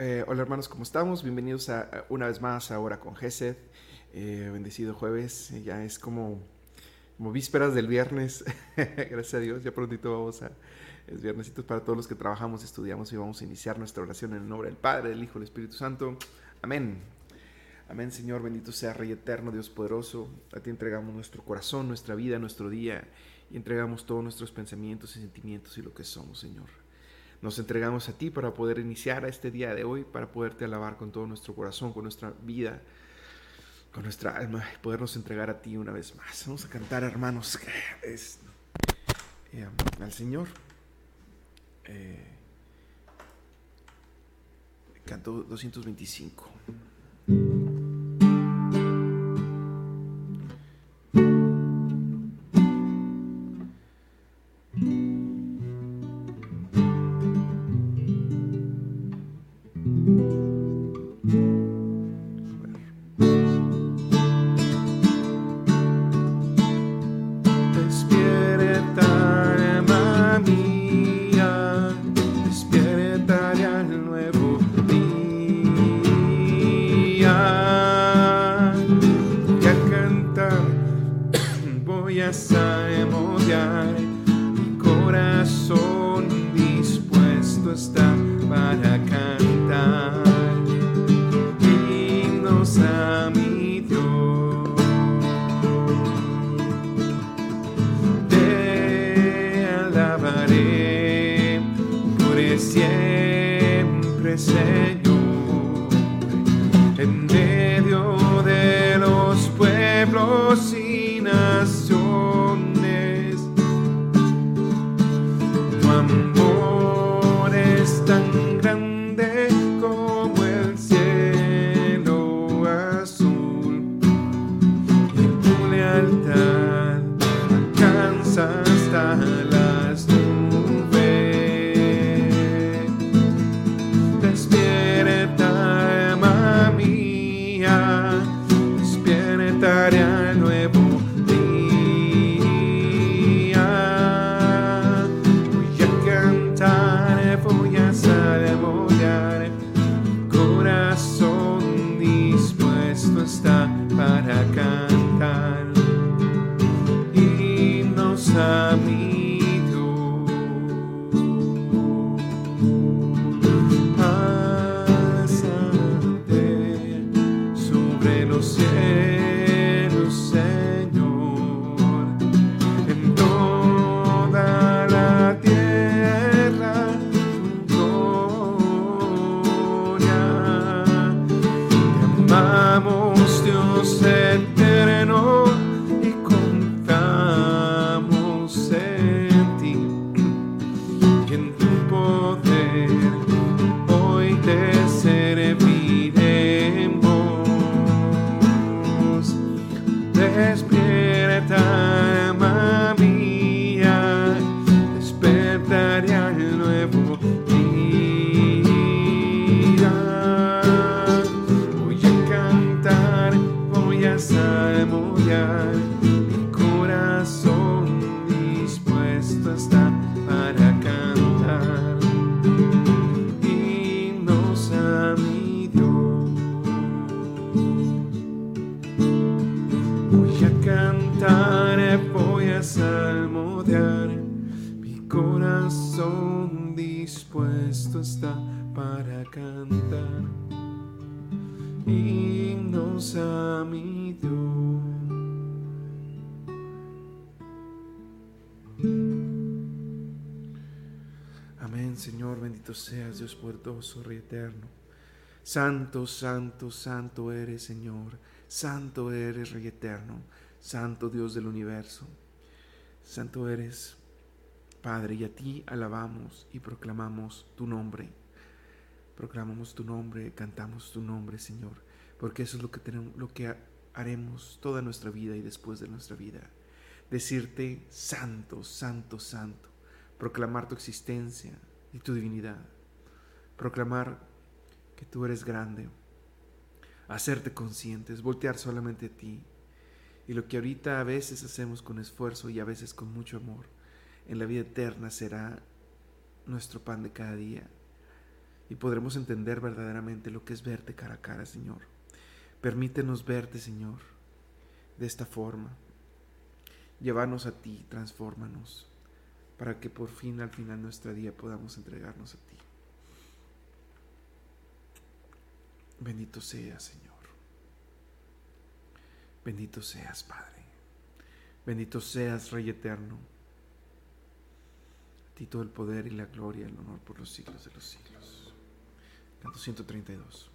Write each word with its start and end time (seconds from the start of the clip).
Eh, 0.00 0.24
hola 0.26 0.42
hermanos, 0.42 0.68
¿cómo 0.68 0.82
estamos? 0.82 1.22
Bienvenidos 1.22 1.68
a, 1.68 2.06
una 2.08 2.26
vez 2.26 2.40
más 2.40 2.72
ahora 2.72 2.98
con 2.98 3.14
Gesed. 3.14 3.54
Eh, 4.12 4.50
bendecido 4.52 4.92
jueves. 4.94 5.52
Ya 5.62 5.84
es 5.84 6.00
como, 6.00 6.42
vísperas 7.18 7.72
del 7.72 7.86
viernes. 7.86 8.44
Gracias 8.76 9.34
a 9.34 9.38
Dios. 9.38 9.62
Ya 9.62 9.70
prontito 9.70 10.10
vamos 10.10 10.42
a... 10.42 10.50
Es 11.06 11.22
viernesito 11.22 11.64
para 11.64 11.84
todos 11.84 11.96
los 11.96 12.08
que 12.08 12.16
trabajamos, 12.16 12.64
estudiamos 12.64 13.12
y 13.12 13.16
vamos 13.16 13.40
a 13.42 13.44
iniciar 13.44 13.78
nuestra 13.78 14.02
oración 14.02 14.32
en 14.32 14.42
el 14.42 14.48
nombre 14.48 14.70
del 14.70 14.76
Padre, 14.76 15.10
del 15.10 15.22
Hijo 15.22 15.34
del 15.34 15.44
Espíritu 15.44 15.74
Santo. 15.74 16.18
Amén. 16.62 16.98
Amén, 17.88 18.10
Señor. 18.10 18.42
Bendito 18.42 18.72
sea 18.72 18.92
Rey 18.92 19.12
Eterno, 19.12 19.52
Dios 19.52 19.70
poderoso. 19.70 20.28
A 20.52 20.58
ti 20.58 20.70
entregamos 20.70 21.14
nuestro 21.14 21.44
corazón, 21.44 21.86
nuestra 21.86 22.16
vida, 22.16 22.40
nuestro 22.40 22.68
día 22.70 23.04
y 23.50 23.56
entregamos 23.56 24.06
todos 24.06 24.22
nuestros 24.22 24.52
pensamientos 24.52 25.16
y 25.16 25.20
sentimientos 25.20 25.76
y 25.78 25.82
lo 25.82 25.92
que 25.92 26.04
somos, 26.04 26.38
Señor. 26.38 26.68
Nos 27.42 27.58
entregamos 27.58 28.08
a 28.08 28.12
ti 28.12 28.30
para 28.30 28.52
poder 28.52 28.78
iniciar 28.78 29.24
este 29.24 29.50
día 29.50 29.74
de 29.74 29.84
hoy, 29.84 30.04
para 30.04 30.30
poderte 30.30 30.64
alabar 30.64 30.96
con 30.96 31.10
todo 31.10 31.26
nuestro 31.26 31.54
corazón, 31.54 31.92
con 31.92 32.04
nuestra 32.04 32.32
vida, 32.42 32.80
con 33.92 34.04
nuestra 34.04 34.36
alma 34.36 34.64
y 34.74 34.78
podernos 34.78 35.16
entregar 35.16 35.50
a 35.50 35.60
ti 35.60 35.76
una 35.76 35.92
vez 35.92 36.14
más. 36.16 36.44
Vamos 36.46 36.64
a 36.64 36.68
cantar, 36.68 37.02
hermanos, 37.02 37.58
eh, 39.52 39.66
al 40.00 40.12
Señor. 40.12 40.48
Eh, 41.86 42.26
canto 45.06 45.42
225. 45.42 47.69
Seas, 252.74 253.18
Dios 253.18 253.34
poderoso, 253.34 254.02
Rey 254.02 254.18
eterno. 254.18 254.66
Santo, 255.42 256.06
santo, 256.06 256.70
santo 256.70 257.32
eres, 257.32 257.62
Señor. 257.62 258.18
Santo 258.48 259.12
eres, 259.12 259.52
Rey 259.52 259.66
eterno. 259.66 260.22
Santo 260.60 261.08
Dios 261.08 261.34
del 261.34 261.46
universo. 261.46 262.06
Santo 263.02 263.48
eres, 263.48 263.96
Padre, 264.82 265.14
y 265.14 265.24
a 265.24 265.34
ti 265.34 265.64
alabamos 265.66 266.46
y 266.52 266.60
proclamamos 266.60 267.46
tu 267.56 267.66
nombre. 267.66 268.08
Proclamamos 269.16 269.74
tu 269.74 269.84
nombre, 269.84 270.32
cantamos 270.32 270.92
tu 270.92 271.00
nombre, 271.00 271.38
Señor, 271.38 271.82
porque 272.18 272.42
eso 272.42 272.56
es 272.56 272.62
lo 272.62 272.70
que 272.70 272.80
tenemos, 272.80 273.16
lo 273.16 273.28
que 273.28 273.54
haremos 273.94 274.58
toda 274.62 274.80
nuestra 274.82 275.10
vida 275.10 275.36
y 275.36 275.42
después 275.42 275.80
de 275.80 275.88
nuestra 275.88 276.16
vida. 276.16 276.40
Decirte 277.10 277.84
santo, 277.90 278.62
santo, 278.62 279.18
santo, 279.18 279.68
proclamar 280.18 280.68
tu 280.68 280.74
existencia, 280.74 281.58
y 281.92 281.98
tu 281.98 282.14
divinidad. 282.14 282.60
Proclamar 283.56 284.18
que 284.96 285.04
tú 285.04 285.24
eres 285.24 285.44
grande. 285.44 285.88
Hacerte 287.08 287.52
conscientes, 287.52 288.22
voltear 288.22 288.56
solamente 288.56 289.06
a 289.06 289.16
ti. 289.16 289.42
Y 290.28 290.34
lo 290.34 290.46
que 290.46 290.58
ahorita 290.58 291.00
a 291.00 291.04
veces 291.04 291.42
hacemos 291.42 291.82
con 291.82 291.98
esfuerzo 291.98 292.50
y 292.50 292.60
a 292.60 292.64
veces 292.64 292.94
con 292.94 293.12
mucho 293.12 293.38
amor, 293.38 293.66
en 294.28 294.38
la 294.38 294.46
vida 294.46 294.60
eterna 294.60 295.10
será 295.10 295.62
nuestro 296.46 296.80
pan 296.80 297.02
de 297.02 297.12
cada 297.12 297.34
día 297.34 297.68
y 298.70 298.76
podremos 298.76 299.16
entender 299.16 299.60
verdaderamente 299.60 300.30
lo 300.30 300.44
que 300.44 300.52
es 300.52 300.62
verte 300.62 300.94
cara 300.94 301.14
a 301.14 301.20
cara, 301.20 301.44
Señor. 301.44 301.78
Permítenos 302.60 303.24
verte, 303.24 303.58
Señor, 303.58 303.98
de 304.96 305.06
esta 305.06 305.26
forma. 305.26 305.76
Llévanos 307.00 307.46
a 307.46 307.60
ti, 307.60 307.84
transfórmanos, 307.88 308.88
para 309.60 309.78
que 309.78 309.90
por 309.90 310.08
fin 310.08 310.40
al 310.40 310.48
final 310.48 310.78
de 310.78 310.84
nuestra 310.84 311.12
día 311.12 311.36
podamos 311.36 311.76
entregarnos 311.76 312.32
a 312.32 312.38
ti. 312.38 312.56
Bendito 315.98 316.40
seas, 316.40 316.82
Señor. 316.82 317.10
Bendito 319.44 319.82
seas, 319.82 320.22
Padre. 320.22 320.64
Bendito 321.66 322.00
seas, 322.00 322.50
Rey 322.52 322.70
eterno. 322.70 323.18
A 325.30 325.34
ti 325.34 325.44
todo 325.44 325.60
el 325.60 325.68
poder 325.68 326.06
y 326.06 326.10
la 326.12 326.24
gloria 326.24 326.64
el 326.64 326.78
honor 326.78 326.98
por 327.00 327.18
los 327.18 327.30
siglos 327.30 327.62
de 327.62 327.70
los 327.72 327.84
siglos. 327.84 328.54
Canto 329.42 329.58
132. 329.58 330.50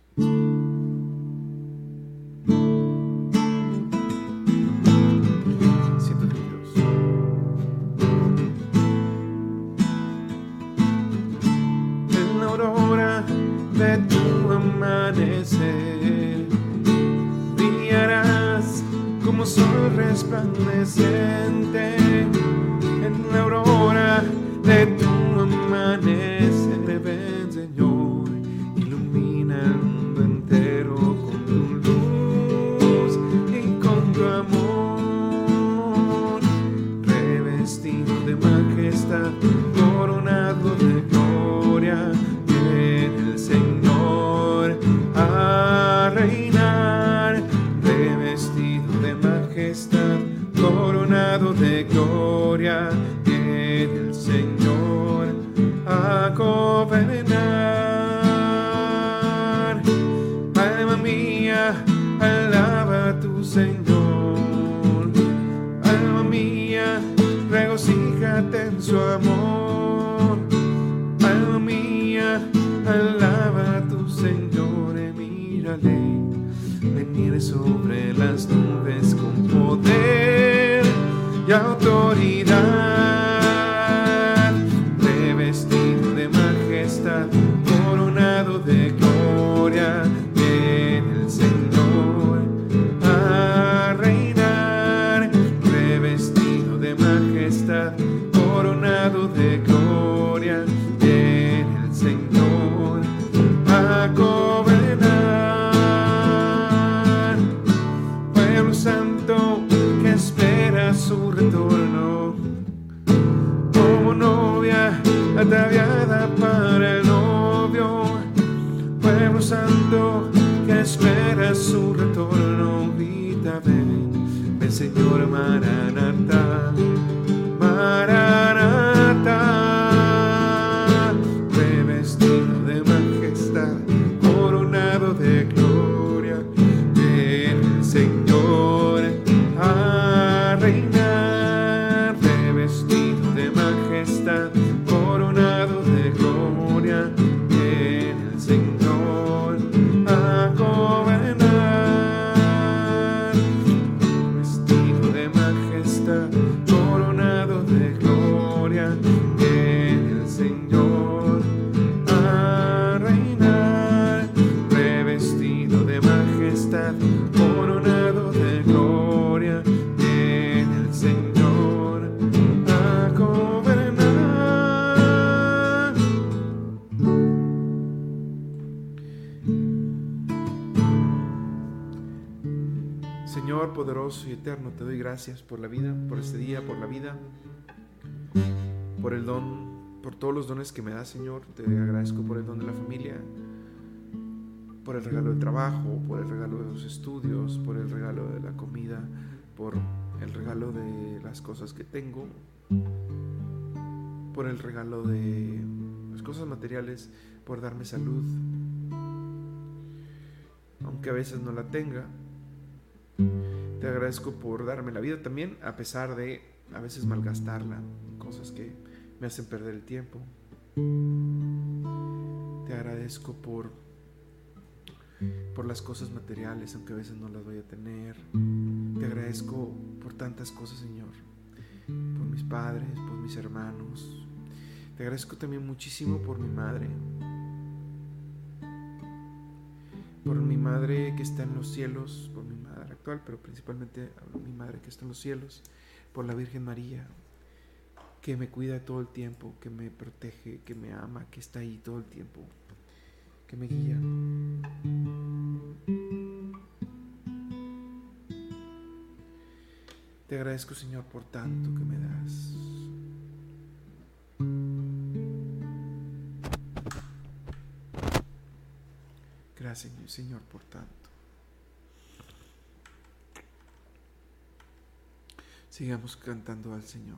stand. 144.25 144.64
Eterno, 184.45 184.69
te 184.69 184.83
doy 184.83 184.99
gracias 184.99 185.41
por 185.41 185.59
la 185.59 185.67
vida, 185.67 185.95
por 186.07 186.19
este 186.19 186.37
día, 186.37 186.63
por 186.63 186.77
la 186.77 186.85
vida, 186.85 187.17
por 189.01 189.15
el 189.15 189.25
don, 189.25 190.01
por 190.03 190.13
todos 190.13 190.35
los 190.35 190.47
dones 190.47 190.71
que 190.71 190.83
me 190.83 190.91
das, 190.91 191.09
Señor. 191.09 191.41
Te 191.55 191.63
agradezco 191.63 192.21
por 192.21 192.37
el 192.37 192.45
don 192.45 192.59
de 192.59 192.65
la 192.67 192.73
familia, 192.73 193.15
por 194.83 194.97
el 194.97 195.03
regalo 195.03 195.31
del 195.31 195.39
trabajo, 195.39 195.99
por 196.07 196.19
el 196.19 196.29
regalo 196.29 196.59
de 196.59 196.65
los 196.65 196.85
estudios, 196.85 197.57
por 197.57 197.75
el 197.75 197.89
regalo 197.89 198.27
de 198.27 198.39
la 198.39 198.51
comida, 198.55 199.03
por 199.57 199.73
el 200.21 200.31
regalo 200.31 200.71
de 200.71 201.19
las 201.23 201.41
cosas 201.41 201.73
que 201.73 201.83
tengo, 201.83 202.27
por 204.35 204.45
el 204.45 204.59
regalo 204.59 205.01
de 205.01 205.59
las 206.11 206.21
cosas 206.21 206.45
materiales, 206.45 207.09
por 207.45 207.61
darme 207.61 207.83
salud, 207.83 208.23
aunque 210.85 211.09
a 211.09 211.13
veces 211.13 211.41
no 211.41 211.51
la 211.51 211.63
tenga. 211.63 212.05
Te 213.79 213.87
agradezco 213.87 214.33
por 214.33 214.65
darme 214.65 214.91
la 214.91 214.99
vida 214.99 215.21
también, 215.21 215.57
a 215.61 215.75
pesar 215.75 216.15
de 216.15 216.41
a 216.73 216.79
veces 216.79 217.05
malgastarla, 217.05 217.81
cosas 218.17 218.51
que 218.51 218.73
me 219.19 219.27
hacen 219.27 219.45
perder 219.45 219.75
el 219.75 219.83
tiempo. 219.83 220.19
Te 222.65 222.73
agradezco 222.73 223.33
por 223.33 223.85
por 225.53 225.65
las 225.65 225.81
cosas 225.81 226.11
materiales, 226.11 226.75
aunque 226.75 226.93
a 226.93 226.97
veces 226.97 227.15
no 227.17 227.29
las 227.29 227.43
voy 227.43 227.57
a 227.57 227.63
tener. 227.63 228.15
Te 228.99 229.05
agradezco 229.05 229.73
por 230.01 230.13
tantas 230.13 230.51
cosas, 230.51 230.79
Señor. 230.79 231.09
Por 231.87 232.27
mis 232.27 232.43
padres, 232.43 232.87
por 232.99 233.13
mis 233.13 233.35
hermanos. 233.37 234.25
Te 234.97 235.03
agradezco 235.03 235.37
también 235.37 235.65
muchísimo 235.65 236.19
por 236.19 236.39
mi 236.39 236.49
madre. 236.49 236.89
Por 240.23 240.37
mi 240.37 240.57
madre 240.57 241.13
que 241.15 241.23
está 241.23 241.43
en 241.43 241.55
los 241.55 241.71
cielos, 241.71 242.29
por 242.33 242.43
mi 242.43 242.55
pero 243.05 243.37
principalmente 243.37 244.09
hablo 244.19 244.39
de 244.39 244.47
mi 244.49 244.53
madre 244.53 244.79
que 244.81 244.89
está 244.89 245.03
en 245.03 245.09
los 245.09 245.19
cielos, 245.19 245.61
por 246.11 246.25
la 246.25 246.33
Virgen 246.33 246.63
María, 246.63 247.07
que 248.21 248.35
me 248.35 248.49
cuida 248.49 248.79
todo 248.79 248.99
el 248.99 249.07
tiempo, 249.07 249.53
que 249.61 249.69
me 249.69 249.91
protege, 249.91 250.61
que 250.65 250.73
me 250.73 250.91
ama, 250.91 251.25
que 251.29 251.39
está 251.39 251.59
ahí 251.59 251.79
todo 251.83 251.99
el 251.99 252.05
tiempo, 252.05 252.41
que 253.47 253.55
me 253.55 253.67
guía. 253.67 253.99
Te 260.27 260.35
agradezco 260.35 260.73
Señor 260.73 261.03
por 261.03 261.23
tanto 261.25 261.69
que 261.75 261.85
me 261.85 261.99
das. 261.99 262.55
Gracias 269.55 269.93
Señor 270.07 270.41
por 270.41 270.63
tanto. 270.63 271.14
Sigamos 275.75 276.15
cantando 276.15 276.73
al 276.73 276.83
Señor. 276.83 277.17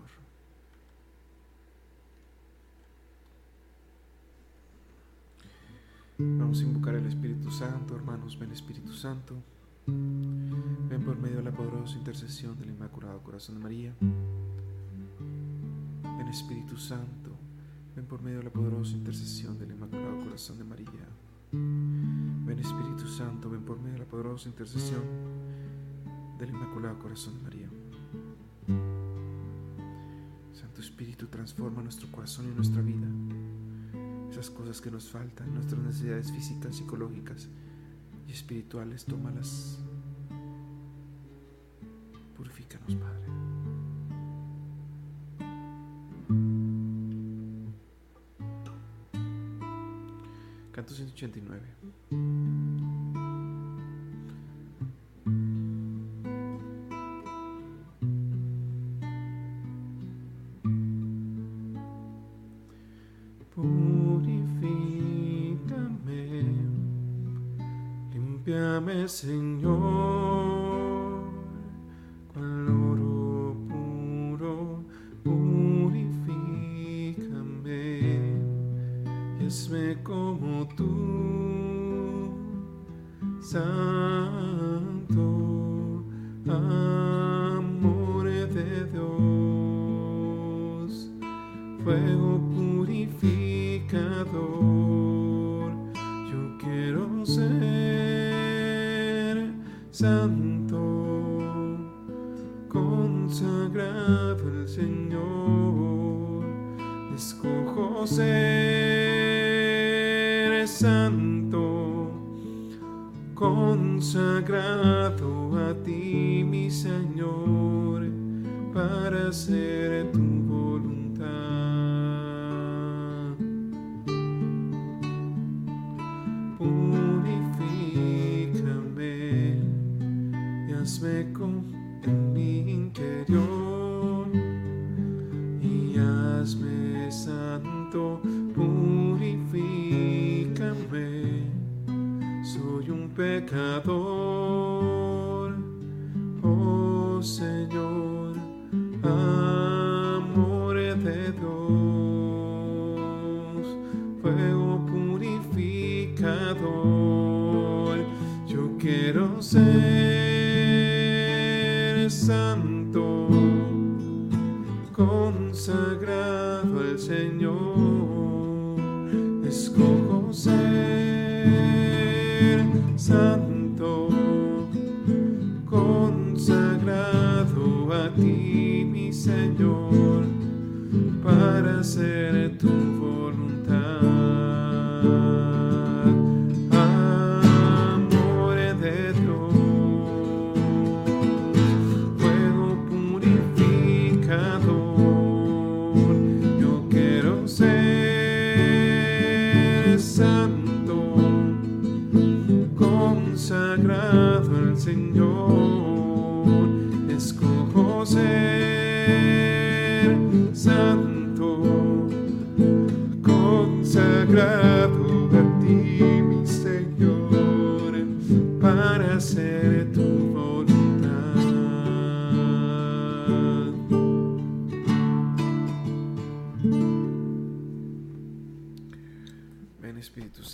Vamos 6.18 6.62
a 6.62 6.64
invocar 6.64 6.96
al 6.96 7.06
Espíritu 7.06 7.52
Santo, 7.52 7.96
hermanos, 7.96 8.40
ven 8.40 8.52
Espíritu 8.52 8.94
Santo. 8.94 9.36
Ven 9.86 11.04
por 11.06 11.20
medio 11.20 11.38
de 11.38 11.44
la 11.44 11.52
poderosa 11.52 12.00
intercesión 12.00 12.58
del 12.58 12.72
Inmaculado 12.72 13.22
Corazón 13.22 13.58
de 13.58 13.62
María. 13.62 13.94
Ven 14.02 16.28
Espíritu 16.28 16.78
Santo, 16.78 17.30
ven 17.96 18.08
por 18.08 18.24
medio 18.24 18.40
de 18.40 18.46
la 18.46 18.50
poderosa 18.50 18.94
intercesión 18.94 19.60
del 19.60 19.70
Inmaculado 19.70 20.20
Corazón 20.22 20.58
de 20.58 20.64
María. 20.64 21.08
Ven 21.52 22.58
Espíritu 22.58 23.08
Santo, 23.08 23.52
ven 23.52 23.62
por 23.62 23.78
medio 23.78 23.94
de 23.94 24.00
la 24.00 24.06
poderosa 24.06 24.50
intercesión 24.50 25.04
del 26.40 26.50
Inmaculado 26.50 26.98
Corazón 26.98 27.36
de 27.36 27.42
María. 27.44 27.57
Espíritu, 30.98 31.28
transforma 31.28 31.84
nuestro 31.84 32.12
corazón 32.12 32.50
y 32.52 32.56
nuestra 32.56 32.82
vida. 32.82 33.06
Esas 34.32 34.50
cosas 34.50 34.82
que 34.82 34.90
nos 34.90 35.08
faltan, 35.08 35.54
nuestras 35.54 35.80
necesidades 35.80 36.32
físicas, 36.32 36.76
psicológicas 36.76 37.48
y 38.28 38.32
espirituales, 38.32 39.06
tómalas. 39.06 39.78
Purifícanos, 42.36 42.96
Padre. 42.96 43.28
Canto 50.72 50.96
189. 50.96 52.27
Santo, 99.98 100.78
consagrado 102.68 104.44
al 104.48 104.68
Señor. 104.68 106.46
Escojo 107.16 108.06
ser 108.06 108.28
santo, 110.68 112.12
consagrado 113.34 113.98
a 115.68 115.74
ti, 115.84 116.44
mi 116.46 116.70
Señor, 116.70 118.06
para 118.76 119.30
hacer 119.30 119.57
pecador, 143.48 144.67
hacer 181.98 182.58
tu 182.60 182.70
voluntad. 183.00 184.02
Amor 187.92 188.58
de 188.78 189.14
Dios, 189.14 189.54
fuego 192.18 192.68
purificador, 192.88 194.38
yo 196.60 196.74
quiero 196.92 197.48
ser 197.48 197.68
santo, 200.00 201.16
consagrado 202.78 204.56
al 204.56 204.78
Señor, 204.78 205.67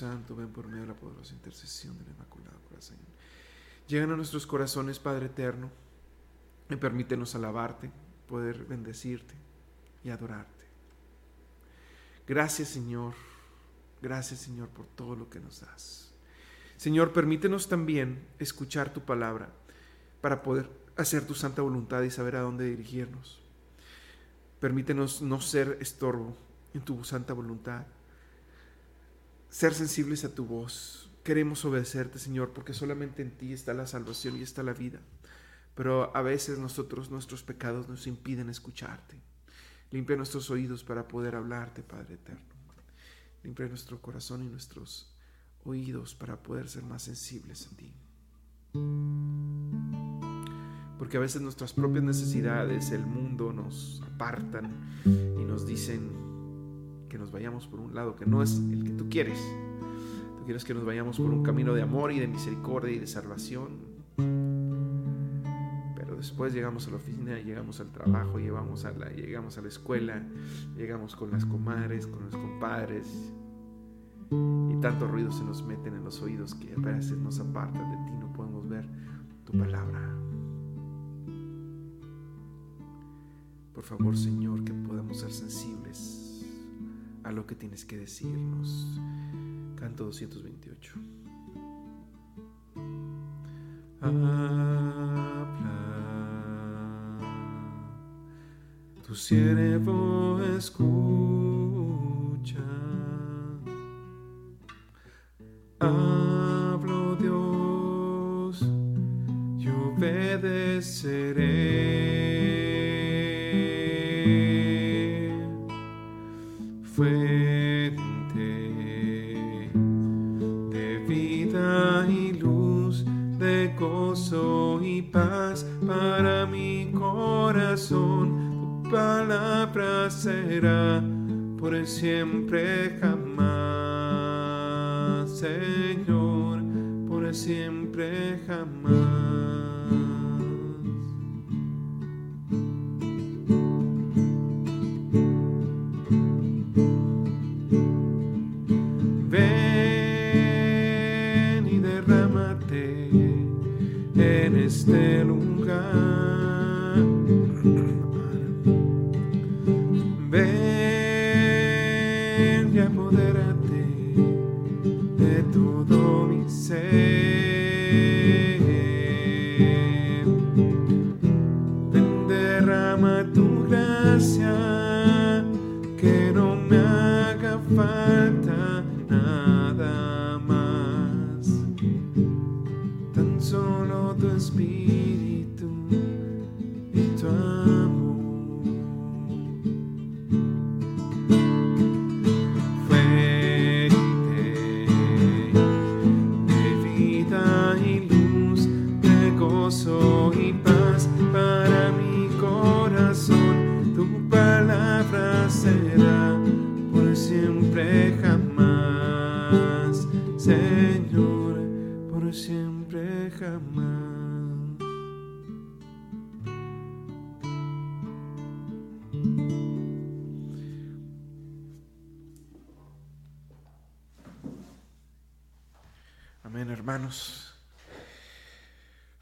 Santo, 0.03 0.35
ven 0.35 0.49
por 0.49 0.67
medio 0.67 0.81
de 0.81 0.89
la 0.89 0.95
poderosa 0.95 1.33
intercesión 1.33 1.97
del 1.97 2.09
Inmaculado 2.09 2.59
Corazón. 2.67 2.97
Llegan 3.87 4.11
a 4.11 4.17
nuestros 4.17 4.45
corazones, 4.45 4.99
Padre 4.99 5.27
Eterno, 5.27 5.71
y 6.69 6.75
permítenos 6.75 7.35
alabarte, 7.35 7.89
poder 8.27 8.65
bendecirte 8.65 9.33
y 10.03 10.09
adorarte. 10.09 10.65
Gracias 12.27 12.67
Señor, 12.67 13.13
gracias 14.01 14.41
Señor 14.41 14.67
por 14.67 14.87
todo 14.87 15.15
lo 15.15 15.29
que 15.29 15.39
nos 15.39 15.61
das. 15.61 16.11
Señor, 16.75 17.13
permítenos 17.13 17.69
también 17.69 18.27
escuchar 18.39 18.91
tu 18.91 19.05
palabra 19.05 19.53
para 20.19 20.43
poder 20.43 20.69
hacer 20.97 21.25
tu 21.25 21.33
santa 21.33 21.61
voluntad 21.61 22.01
y 22.01 22.11
saber 22.11 22.35
a 22.35 22.41
dónde 22.41 22.65
dirigirnos. 22.65 23.41
Permítenos 24.59 25.21
no 25.21 25.39
ser 25.39 25.77
estorbo 25.79 26.35
en 26.73 26.81
tu 26.81 27.05
santa 27.05 27.31
voluntad, 27.31 27.85
ser 29.53 29.75
sensibles 29.75 30.25
a 30.25 30.33
tu 30.33 30.45
voz. 30.45 31.11
Queremos 31.23 31.63
obedecerte, 31.63 32.17
Señor, 32.17 32.53
porque 32.53 32.73
solamente 32.73 33.21
en 33.21 33.37
ti 33.37 33.53
está 33.53 33.75
la 33.75 33.85
salvación 33.85 34.35
y 34.35 34.41
está 34.41 34.63
la 34.63 34.73
vida. 34.73 34.99
Pero 35.75 36.15
a 36.17 36.23
veces 36.23 36.57
nosotros, 36.57 37.11
nuestros 37.11 37.43
pecados 37.43 37.87
nos 37.87 38.07
impiden 38.07 38.49
escucharte. 38.49 39.15
Limpia 39.91 40.17
nuestros 40.17 40.49
oídos 40.49 40.83
para 40.83 41.07
poder 41.07 41.35
hablarte, 41.35 41.83
Padre 41.83 42.15
eterno. 42.15 42.41
Limpia 43.43 43.67
nuestro 43.67 44.01
corazón 44.01 44.43
y 44.43 44.49
nuestros 44.49 45.15
oídos 45.65 46.15
para 46.15 46.41
poder 46.41 46.67
ser 46.67 46.83
más 46.83 47.03
sensibles 47.03 47.67
en 47.67 47.77
ti. 47.77 47.93
Porque 50.97 51.17
a 51.17 51.19
veces 51.19 51.43
nuestras 51.43 51.73
propias 51.73 52.03
necesidades, 52.03 52.89
el 52.89 53.05
mundo 53.05 53.53
nos 53.53 54.01
apartan 54.01 54.73
y 55.05 55.45
nos 55.45 55.67
dicen 55.67 56.32
que 57.13 57.19
nos 57.19 57.31
vayamos 57.31 57.67
por 57.67 57.79
un 57.79 57.93
lado 57.93 58.15
que 58.15 58.25
no 58.25 58.41
es 58.41 58.57
el 58.57 58.83
que 58.83 58.89
tú 58.89 59.07
quieres. 59.07 59.37
Tú 60.39 60.45
quieres 60.45 60.65
que 60.65 60.73
nos 60.73 60.83
vayamos 60.83 61.19
por 61.19 61.29
un 61.29 61.43
camino 61.43 61.75
de 61.75 61.83
amor 61.83 62.11
y 62.11 62.19
de 62.19 62.27
misericordia 62.27 62.91
y 62.91 62.97
de 62.97 63.05
salvación. 63.05 63.69
Pero 65.95 66.15
después 66.15 66.55
llegamos 66.55 66.87
a 66.87 66.89
la 66.89 66.95
oficina, 66.95 67.39
llegamos 67.39 67.79
al 67.81 67.91
trabajo, 67.91 68.39
llegamos 68.39 68.85
a 68.85 68.93
la, 68.93 69.11
llegamos 69.11 69.59
a 69.59 69.61
la 69.61 69.67
escuela, 69.67 70.23
llegamos 70.75 71.15
con 71.15 71.29
las 71.29 71.45
comadres, 71.45 72.07
con 72.07 72.23
los 72.23 72.35
compadres. 72.35 73.05
Y 74.31 74.75
tanto 74.81 75.07
ruido 75.07 75.31
se 75.31 75.43
nos 75.43 75.63
meten 75.63 75.93
en 75.93 76.03
los 76.03 76.19
oídos 76.23 76.55
que 76.55 76.73
a 76.73 76.79
veces 76.79 77.19
nos 77.19 77.39
apartan 77.39 77.91
de 77.91 77.97
ti, 78.09 78.17
no 78.19 78.33
podemos 78.33 78.67
ver 78.67 78.89
tu 79.45 79.51
palabra. 79.51 80.01
Por 83.71 83.83
favor, 83.83 84.17
Señor, 84.17 84.63
que 84.63 84.73
podamos 84.73 85.19
ser 85.19 85.31
sensibles 85.31 86.32
a 87.23 87.31
lo 87.31 87.45
que 87.45 87.55
tienes 87.55 87.85
que 87.85 87.97
decirnos. 87.97 88.99
Canto 89.75 90.05
228. 90.05 90.93
Habla, 94.01 95.47
tu 99.05 99.15
siervo. 99.15 100.39
Señor, 135.43 136.61
por 137.05 137.35
siempre 137.35 138.39
jamás. 138.47 139.52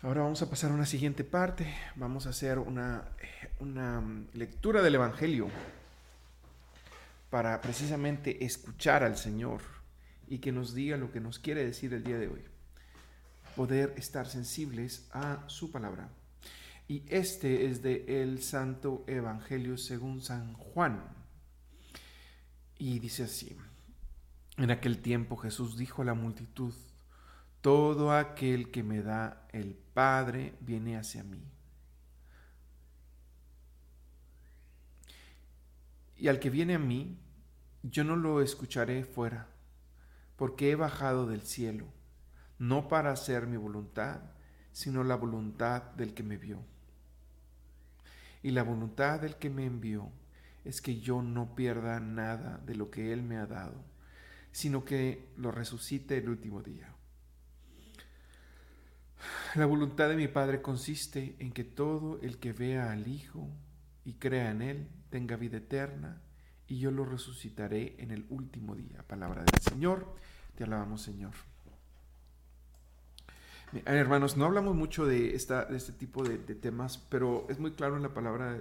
Ahora 0.04 0.22
vamos 0.22 0.42
a 0.42 0.50
pasar 0.50 0.72
a 0.72 0.74
una 0.74 0.86
siguiente 0.86 1.24
parte. 1.24 1.72
Vamos 1.96 2.26
a 2.26 2.32
hacer 2.32 2.58
una, 2.58 3.04
eh, 3.22 3.50
una 3.60 4.02
mm, 4.02 4.30
lectura 4.34 4.82
del 4.82 4.96
Evangelio 4.96 5.48
para 7.30 7.62
precisamente 7.62 8.44
escuchar 8.44 9.04
al 9.04 9.16
Señor 9.16 9.62
y 10.28 10.40
que 10.40 10.52
nos 10.52 10.74
diga 10.74 10.98
lo 10.98 11.12
que 11.12 11.20
nos 11.20 11.40
quiere 11.40 11.64
decir 11.64 11.94
el 11.94 12.04
día 12.04 12.18
de 12.18 12.28
hoy. 12.28 12.42
Poder 13.56 13.94
estar 13.98 14.28
sensibles 14.28 15.08
a 15.12 15.44
su 15.48 15.72
palabra. 15.72 16.10
Y 16.88 17.04
este 17.08 17.68
es 17.68 17.82
de 17.82 18.24
el 18.24 18.42
Santo 18.42 19.04
Evangelio 19.08 19.78
según 19.78 20.22
San 20.22 20.54
Juan. 20.54 21.04
Y 22.78 23.00
dice 23.00 23.24
así. 23.24 23.56
En 24.58 24.72
aquel 24.72 25.00
tiempo 25.00 25.38
Jesús 25.38 25.78
dijo 25.78 26.02
a 26.02 26.06
la 26.06 26.14
multitud, 26.14 26.74
todo 27.62 28.12
aquel 28.12 28.72
que 28.72 28.84
me 28.84 29.02
da 29.02 29.48
el 29.52 29.76
Padre 29.94 30.56
viene 30.62 30.98
hacia 30.98 31.24
mí. 31.24 31.44
Y 36.18 36.28
al 36.28 36.40
que 36.40 36.50
viene 36.50 36.76
a 36.76 36.80
mí, 36.80 37.18
yo 37.84 38.04
no 38.04 38.16
lo 38.16 38.42
escucharé 38.42 39.04
fuera, 39.04 39.48
porque 40.36 40.72
he 40.72 40.76
bajado 40.76 41.28
del 41.28 41.42
cielo, 41.42 41.88
no 42.60 42.88
para 42.88 43.12
hacer 43.12 43.48
mi 43.48 43.58
voluntad, 43.58 44.22
sino 44.72 45.04
la 45.04 45.16
voluntad 45.16 45.84
del 45.94 46.14
que 46.14 46.24
me 46.24 46.38
vio. 46.38 46.60
Y 48.44 48.52
la 48.52 48.64
voluntad 48.64 49.20
del 49.20 49.36
que 49.36 49.50
me 49.50 49.66
envió 49.66 50.12
es 50.64 50.82
que 50.82 51.00
yo 51.00 51.22
no 51.22 51.56
pierda 51.56 52.00
nada 52.00 52.60
de 52.66 52.76
lo 52.76 52.90
que 52.90 53.14
Él 53.14 53.24
me 53.24 53.38
ha 53.38 53.46
dado, 53.46 53.84
sino 54.52 54.86
que 54.86 55.28
lo 55.38 55.52
resucite 55.52 56.18
el 56.18 56.30
último 56.30 56.62
día. 56.62 56.96
La 59.56 59.66
voluntad 59.66 60.10
de 60.10 60.16
mi 60.16 60.28
Padre 60.28 60.62
consiste 60.62 61.36
en 61.40 61.52
que 61.52 61.64
todo 61.64 62.20
el 62.22 62.38
que 62.38 62.54
vea 62.54 62.92
al 62.92 63.08
Hijo 63.08 63.50
y 64.06 64.14
crea 64.14 64.52
en 64.52 64.62
Él 64.62 64.88
tenga 65.10 65.36
vida 65.36 65.58
eterna, 65.58 66.22
y 66.68 66.80
yo 66.80 66.90
lo 66.90 67.04
resucitaré 67.04 67.96
en 68.00 68.12
el 68.12 68.26
último 68.30 68.76
día. 68.76 69.04
Palabra 69.06 69.44
del 69.44 69.60
Señor, 69.62 70.16
te 70.56 70.64
alabamos 70.64 71.02
Señor. 71.02 71.34
Hermanos, 73.86 74.38
no 74.38 74.46
hablamos 74.46 74.74
mucho 74.76 75.06
de, 75.06 75.36
esta, 75.36 75.66
de 75.66 75.76
este 75.76 75.92
tipo 75.92 76.24
de, 76.24 76.38
temas, 76.38 76.98
pero 76.98 77.46
es 77.50 77.60
muy 77.60 77.72
claro 77.72 77.98
en 77.98 78.04
la 78.04 78.14
palabra. 78.14 78.58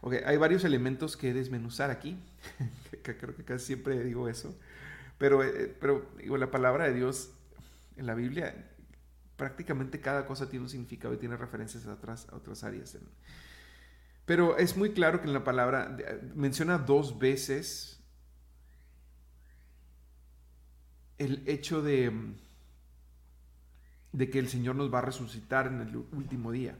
Okay, 0.00 0.20
hay 0.24 0.36
varios 0.38 0.64
elementos 0.64 1.16
que 1.16 1.32
desmenuzar 1.32 1.90
aquí, 1.90 2.18
creo 3.02 3.36
que 3.36 3.44
casi 3.44 3.66
siempre 3.66 4.02
digo 4.02 4.28
eso, 4.28 4.56
pero, 5.18 5.44
eh, 5.44 5.76
pero 5.80 6.10
digo, 6.18 6.36
la 6.36 6.50
palabra 6.50 6.86
de 6.86 6.94
Dios 6.94 7.32
en 7.96 8.06
la 8.06 8.14
Biblia 8.14 8.70
prácticamente 9.40 10.02
cada 10.02 10.26
cosa 10.26 10.50
tiene 10.50 10.64
un 10.64 10.68
significado 10.68 11.14
y 11.14 11.16
tiene 11.16 11.34
referencias 11.34 11.86
a 11.86 11.94
otras, 11.94 12.28
a 12.28 12.36
otras 12.36 12.62
áreas. 12.62 12.98
Pero 14.26 14.58
es 14.58 14.76
muy 14.76 14.92
claro 14.92 15.22
que 15.22 15.28
en 15.28 15.32
la 15.32 15.44
palabra 15.44 15.96
menciona 16.34 16.76
dos 16.76 17.18
veces 17.18 18.04
el 21.16 21.42
hecho 21.46 21.80
de, 21.80 22.12
de 24.12 24.28
que 24.28 24.38
el 24.38 24.50
Señor 24.50 24.76
nos 24.76 24.92
va 24.92 24.98
a 24.98 25.06
resucitar 25.06 25.68
en 25.68 25.80
el 25.80 25.96
último 25.96 26.52
día. 26.52 26.78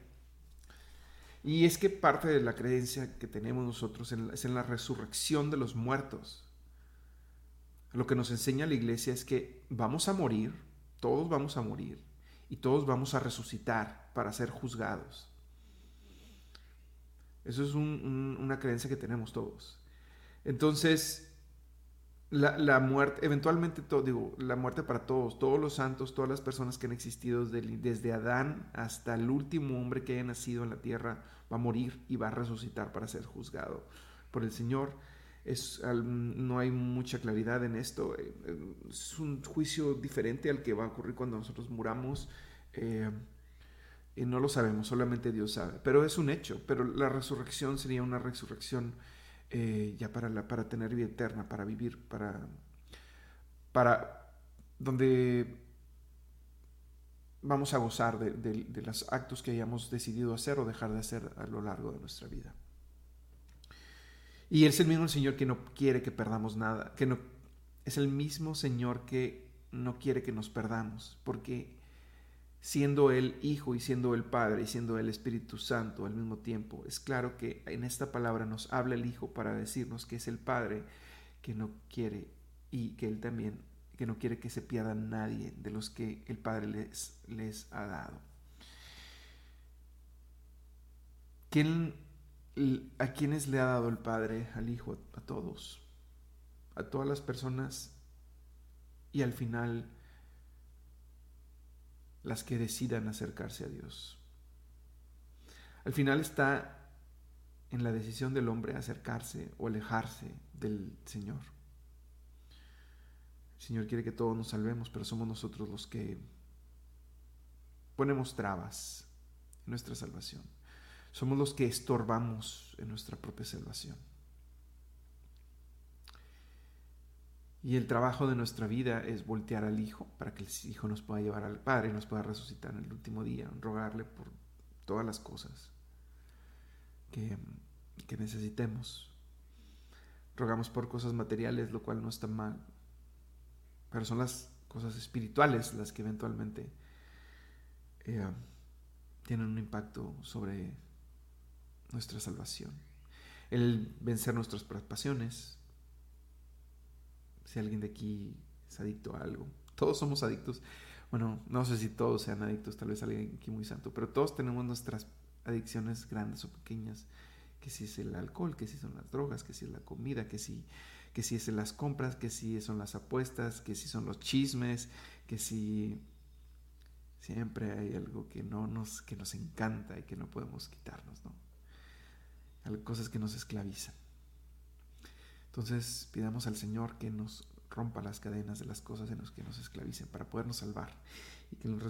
Y 1.43 1.65
es 1.65 1.79
que 1.79 1.89
parte 1.89 2.29
de 2.29 2.43
la 2.43 2.55
creencia 2.55 3.17
que 3.19 3.27
tenemos 3.27 3.65
nosotros 3.65 4.13
es 4.13 4.45
en 4.45 4.55
la 4.55 4.65
resurrección 4.65 5.51
de 5.51 5.57
los 5.57 5.75
muertos. 5.75 6.47
Lo 7.95 8.07
que 8.07 8.15
nos 8.15 8.31
enseña 8.31 8.67
la 8.67 8.75
iglesia 8.75 9.15
es 9.15 9.25
que 9.25 9.65
vamos 9.71 10.09
a 10.09 10.13
morir, 10.13 10.53
todos 11.01 11.27
vamos 11.31 11.57
a 11.57 11.63
morir, 11.63 12.10
y 12.51 12.57
todos 12.57 12.85
vamos 12.85 13.15
a 13.15 13.21
resucitar 13.21 14.11
para 14.13 14.33
ser 14.33 14.51
juzgados. 14.51 15.29
Eso 17.45 17.65
es 17.65 17.75
un, 17.75 18.03
un, 18.05 18.37
una 18.39 18.59
creencia 18.59 18.91
que 18.91 18.97
tenemos 18.97 19.33
todos. 19.33 19.79
Entonces, 20.45 21.31
la, 22.31 22.81
muerte, 22.81 23.25
eventualmente, 23.25 23.83
todo, 23.83 24.03
digo, 24.03 24.35
la 24.39 24.57
muerte 24.57 24.83
para 24.83 25.07
todos, 25.07 25.39
todos 25.39 25.59
los 25.59 25.75
santos, 25.75 26.15
todas 26.15 26.31
las 26.31 26.41
personas 26.41 26.79
que 26.79 26.87
han 26.87 26.93
existido 26.93 27.45
desde, 27.45 27.77
desde 27.79 28.13
Adán 28.13 28.71
hasta 28.73 29.15
el 29.15 29.31
último 29.31 29.81
hombre 29.81 30.05
que 30.05 30.15
haya 30.15 30.25
nacido 30.25 30.63
en 30.63 30.71
la 30.71 30.83
tierra, 30.83 31.25
va 31.51 31.57
a 31.57 31.61
morir 31.61 32.05
y 32.09 32.17
va 32.17 32.29
a 32.29 32.33
resucitar 32.33 32.93
para 32.93 33.09
ser 33.09 33.25
juzgado 33.25 33.85
por 34.31 34.45
el 34.45 34.53
Señor. 34.53 34.93
Es, 35.45 35.83
no 35.83 36.59
hay 36.59 36.71
mucha 36.71 37.19
claridad 37.19 37.65
en 37.65 37.77
esto. 37.77 38.17
Eh, 38.19 38.35
es 38.89 39.19
un 39.19 39.43
juicio 39.43 39.95
diferente 39.95 40.51
al 40.51 40.63
que 40.63 40.73
va 40.73 40.85
a 40.85 40.89
ocurrir 40.89 41.15
cuando 41.15 41.39
nosotros 41.39 41.71
muramos. 41.71 42.29
Eh, 42.73 43.11
y 44.17 44.25
no 44.27 44.41
lo 44.41 44.49
sabemos, 44.49 44.89
solamente 44.89 45.33
Dios 45.33 45.53
sabe. 45.55 45.79
Pero 45.83 46.05
es 46.05 46.19
un 46.19 46.31
hecho. 46.31 46.61
Pero 46.67 46.85
la 46.85 47.09
resurrección 47.09 47.79
sería 47.79 48.03
una 48.03 48.19
resurrección 48.19 48.95
eh, 49.51 49.97
ya 49.99 50.13
para, 50.13 50.47
para 50.47 50.69
tener 50.69 50.95
vida 50.95 51.07
eterna, 51.07 51.49
para 51.49 51.65
vivir, 51.65 52.07
para, 52.07 52.47
para 53.73 54.33
donde 54.79 55.57
vamos 57.43 57.75
a 57.75 57.79
gozar 57.79 58.19
de, 58.19 58.31
de, 58.31 58.83
los 58.83 59.11
actos 59.13 59.43
que 59.43 59.51
hayamos 59.51 59.91
decidido 59.91 60.35
hacer 60.35 60.59
o 60.59 60.65
dejar 60.65 60.93
de 60.93 61.01
hacer 61.01 61.33
a 61.37 61.47
lo 61.47 61.63
largo 61.63 61.91
de 61.91 61.99
nuestra 61.99 62.29
vida. 62.29 62.55
Y 64.51 64.65
es 64.65 64.81
el 64.81 64.89
mismo 64.89 65.07
Señor 65.07 65.37
que 65.37 65.47
no 65.47 65.65
quiere 65.75 66.03
que 66.03 66.11
perdamos 66.11 66.57
nada, 66.57 66.93
que 66.97 67.07
no 67.07 67.19
es 67.85 67.97
el 67.97 68.09
mismo 68.09 68.55
Señor 68.55 69.07
que 69.07 69.49
no 69.73 69.99
quiere 69.99 70.23
que 70.23 70.33
nos 70.33 70.51
perdamos, 70.51 71.19
porque 71.25 71.73
siendo 72.61 73.11
el 73.11 73.37
Hijo 73.43 73.75
y 73.75 73.81
siendo 73.81 74.15
el 74.15 74.25
Padre 74.25 74.63
y 74.63 74.67
siendo 74.67 74.99
el 74.99 75.09
Espíritu 75.09 75.57
Santo 75.57 76.05
al 76.05 76.15
mismo 76.15 76.39
tiempo. 76.39 76.85
Es 76.87 77.01
claro 77.01 77.37
que 77.39 77.63
en 77.67 77.85
esta 77.85 78.13
palabra 78.13 78.45
nos 78.45 78.73
habla 78.73 78.97
el 78.97 79.07
Hijo 79.07 79.33
para 79.33 79.55
decirnos 79.55 80.05
que 80.05 80.17
es 80.17 80.29
el 80.29 80.39
Padre 80.39 80.83
que 81.43 81.55
no 81.55 81.71
quiere 81.89 82.29
y 82.71 82.91
que 82.91 83.07
Él 83.07 83.21
también, 83.21 83.61
que 83.97 84.07
no 84.07 84.19
quiere 84.19 84.39
que 84.39 84.51
se 84.51 84.63
pierda 84.63 84.95
nadie 84.95 85.55
de 85.57 85.71
los 85.71 85.91
que 85.91 86.23
el 86.27 86.37
Padre 86.37 86.67
les, 86.67 87.19
les 87.29 87.67
ha 87.73 87.87
dado. 87.87 88.21
¿Quién, 91.49 91.95
¿A 92.99 93.13
quiénes 93.13 93.49
le 93.49 93.61
ha 93.61 93.65
dado 93.65 93.89
el 93.89 93.99
Padre 93.99 94.51
al 94.55 94.69
Hijo? 94.69 94.99
A 95.15 95.21
todos. 95.21 95.81
A 96.75 96.85
todas 96.85 97.07
las 97.07 97.21
personas. 97.21 97.95
Y 99.13 99.23
al 99.23 99.33
final 99.33 99.91
las 102.23 102.45
que 102.45 102.59
decidan 102.59 103.09
acercarse 103.09 103.65
a 103.65 103.69
Dios. 103.69 104.19
Al 105.85 105.93
final 105.93 106.21
está 106.21 106.81
en 107.71 107.83
la 107.83 107.93
decisión 107.93 108.35
del 108.35 108.49
hombre 108.49 108.77
acercarse 108.77 109.53
o 109.59 109.69
alejarse 109.69 110.35
del 110.53 110.99
Señor. 111.07 111.41
El 113.59 113.67
Señor 113.67 113.87
quiere 113.87 114.05
que 114.05 114.13
todos 114.13 114.37
nos 114.37 114.49
salvemos, 114.49 114.91
pero 114.91 115.05
somos 115.05 115.27
nosotros 115.27 115.69
los 115.69 115.87
que 115.87 116.19
ponemos 117.97 118.35
trabas 118.35 119.07
en 119.67 119.71
nuestra 119.71 119.95
salvación. 119.95 120.43
Somos 121.13 121.37
los 121.37 121.55
que 121.55 121.67
estorbamos 121.67 122.75
en 122.79 122.89
nuestra 122.89 123.17
propia 123.17 123.45
salvación. 123.45 123.97
Y 127.63 127.77
el 127.77 127.87
trabajo 127.87 128.27
de 128.27 128.35
nuestra 128.35 128.67
vida 128.67 129.01
es 129.01 129.27
voltear 129.27 129.65
al 129.65 129.81
Hijo 129.81 130.07
para 130.19 130.35
que 130.35 130.45
el 130.45 130.51
Hijo 130.71 130.89
nos 130.89 131.03
pueda 131.03 131.21
llevar 131.21 131.45
al 131.45 131.61
Padre 131.61 131.93
nos 131.93 132.07
pueda 132.07 132.23
resucitar 132.23 132.73
en 132.73 132.85
el 132.85 132.93
último 132.93 133.23
día, 133.23 133.51
rogarle 133.61 134.05
por 134.05 134.29
todas 134.87 135.05
las 135.05 135.19
cosas 135.19 135.71
que, 137.11 137.37
que 138.07 138.17
necesitemos. 138.17 139.11
Rogamos 140.37 140.71
por 140.71 140.89
cosas 140.89 141.13
materiales, 141.13 141.71
lo 141.71 141.83
cual 141.83 142.01
no 142.01 142.09
está 142.09 142.27
mal, 142.27 142.65
pero 143.91 144.07
son 144.07 144.19
las 144.19 144.51
cosas 144.69 144.97
espirituales 144.97 145.75
las 145.75 145.93
que 145.93 146.01
eventualmente 146.01 146.73
eh, 148.05 148.27
tienen 149.27 149.47
un 149.47 149.59
impacto 149.59 150.17
sobre 150.23 150.73
nuestra 151.93 152.21
salvación. 152.21 152.73
El 153.51 153.97
vencer 154.01 154.35
nuestras 154.35 154.63
pasiones, 154.65 155.59
si 157.45 157.59
alguien 157.59 157.81
de 157.81 157.89
aquí 157.89 158.37
es 158.69 158.81
adicto 158.81 159.17
a 159.17 159.21
algo. 159.21 159.49
Todos 159.75 159.99
somos 159.99 160.23
adictos. 160.23 160.63
Bueno, 161.11 161.41
no 161.49 161.65
sé 161.65 161.77
si 161.77 161.89
todos 161.89 162.23
sean 162.23 162.43
adictos, 162.43 162.77
tal 162.77 162.89
vez 162.89 163.03
alguien 163.03 163.37
aquí 163.37 163.51
muy 163.51 163.65
santo, 163.65 163.93
pero 163.93 164.09
todos 164.09 164.37
tenemos 164.37 164.65
nuestras 164.65 165.09
adicciones 165.45 166.09
grandes 166.09 166.45
o 166.45 166.53
pequeñas, 166.53 167.07
que 167.61 167.71
si 167.71 167.85
es 167.85 167.99
el 167.99 168.15
alcohol, 168.15 168.57
que 168.57 168.69
si 168.69 168.79
son 168.79 168.95
las 168.95 169.11
drogas, 169.11 169.43
que 169.43 169.53
si 169.53 169.65
es 169.65 169.73
la 169.73 169.81
comida, 169.81 170.29
que 170.29 170.39
si, 170.39 170.65
que 171.13 171.25
si 171.25 171.35
es 171.35 171.49
las 171.49 171.73
compras, 171.73 172.15
que 172.15 172.31
si 172.31 172.61
son 172.61 172.79
las 172.79 172.95
apuestas, 172.95 173.61
que 173.61 173.75
si 173.75 173.89
son 173.89 174.07
los 174.07 174.21
chismes, 174.21 174.89
que 175.27 175.39
si 175.39 176.01
siempre 177.21 177.73
hay 177.73 177.97
algo 177.97 178.29
que 178.29 178.45
no 178.45 178.69
nos, 178.69 179.03
que 179.03 179.17
nos 179.17 179.35
encanta 179.35 179.99
y 179.99 180.05
que 180.05 180.17
no 180.17 180.31
podemos 180.31 180.69
quitarnos, 180.69 181.25
¿no? 181.25 181.50
Cosas 182.85 183.09
que 183.09 183.19
nos 183.19 183.35
esclavizan. 183.35 183.95
Entonces 185.47 186.09
pidamos 186.13 186.47
al 186.47 186.57
Señor 186.57 186.97
que 186.99 187.11
nos 187.11 187.49
rompa 187.71 188.03
las 188.03 188.21
cadenas 188.21 188.59
de 188.59 188.67
las 188.67 188.81
cosas 188.81 189.11
en 189.11 189.19
las 189.19 189.31
que 189.31 189.43
nos 189.43 189.59
esclavicen 189.59 190.09
para 190.09 190.29
podernos 190.29 190.59
salvar 190.59 190.93
y 191.51 191.57
que 191.57 191.69
en 191.69 191.79
la 191.79 191.85